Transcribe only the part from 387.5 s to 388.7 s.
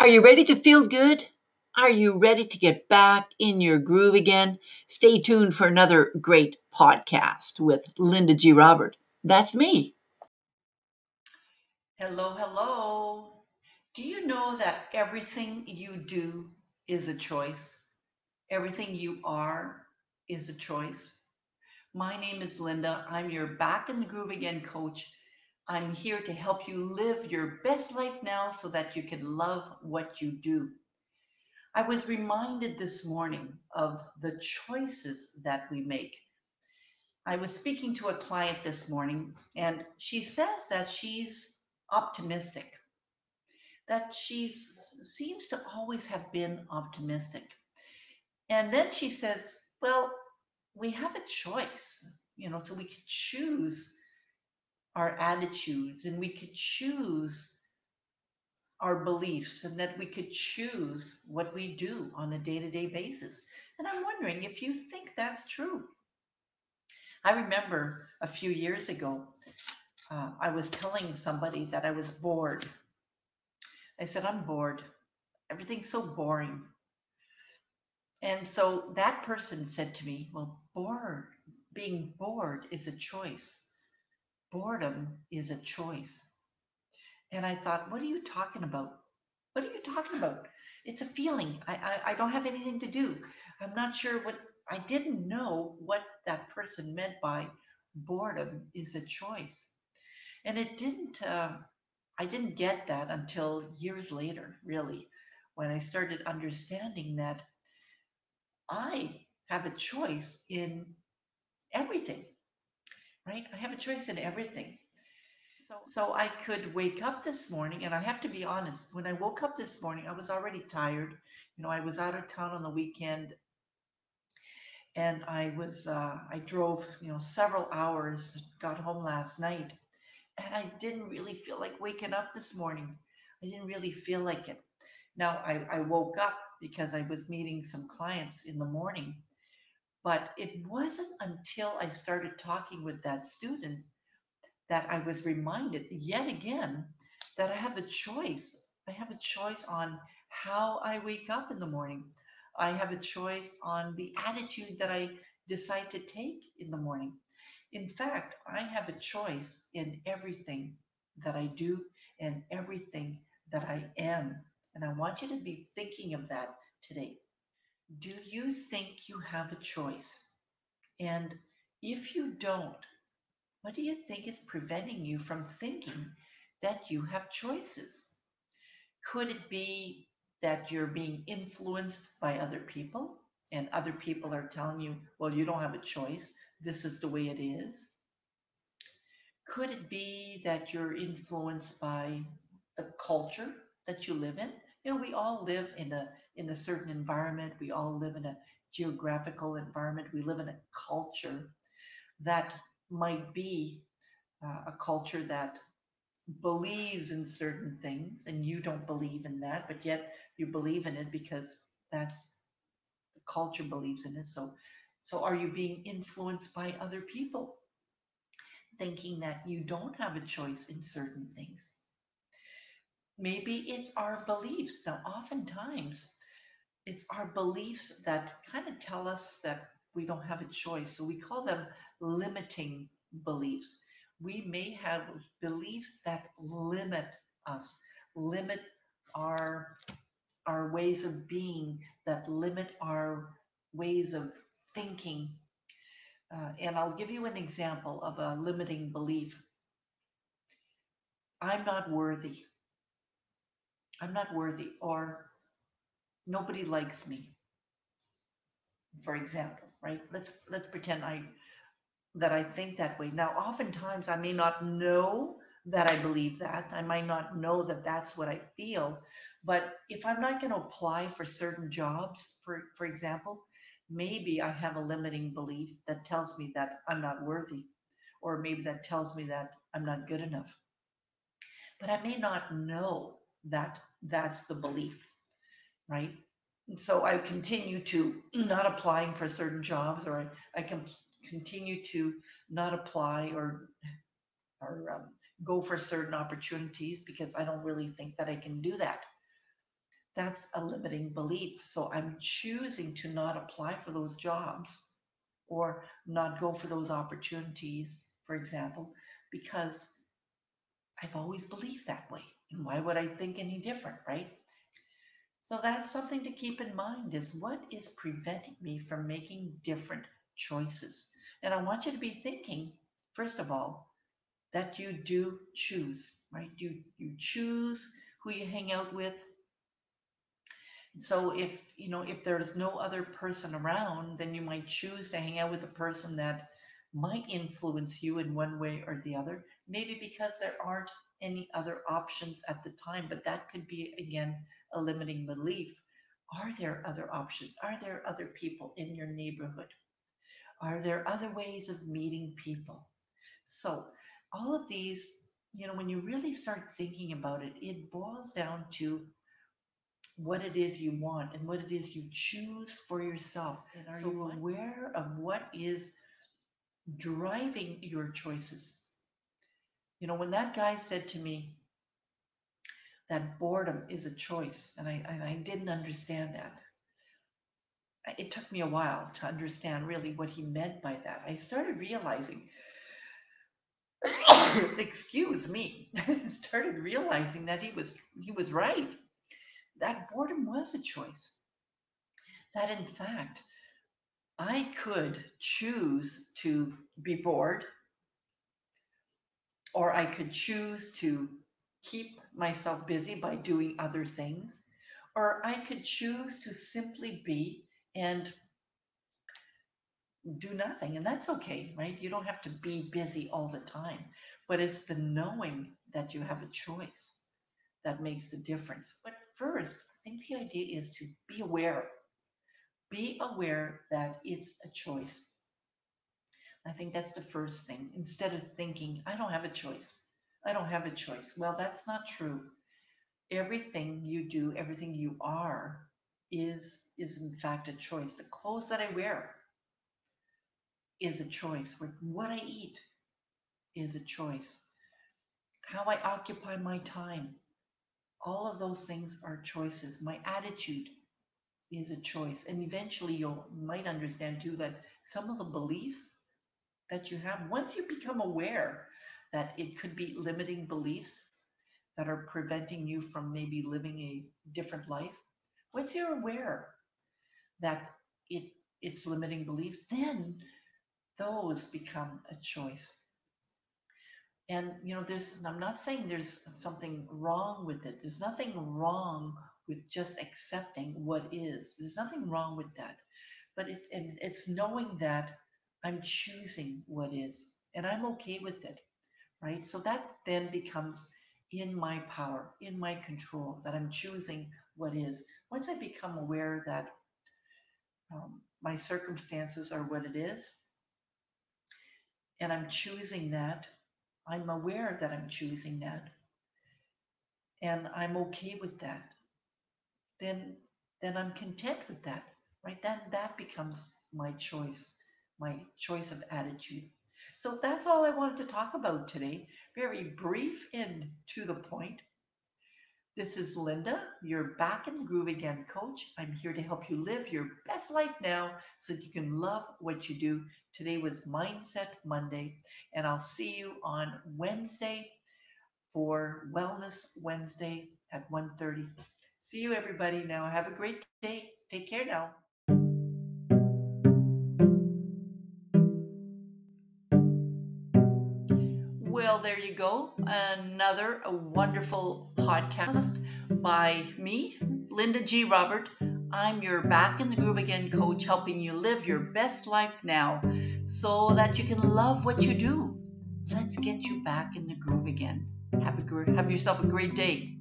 he was he was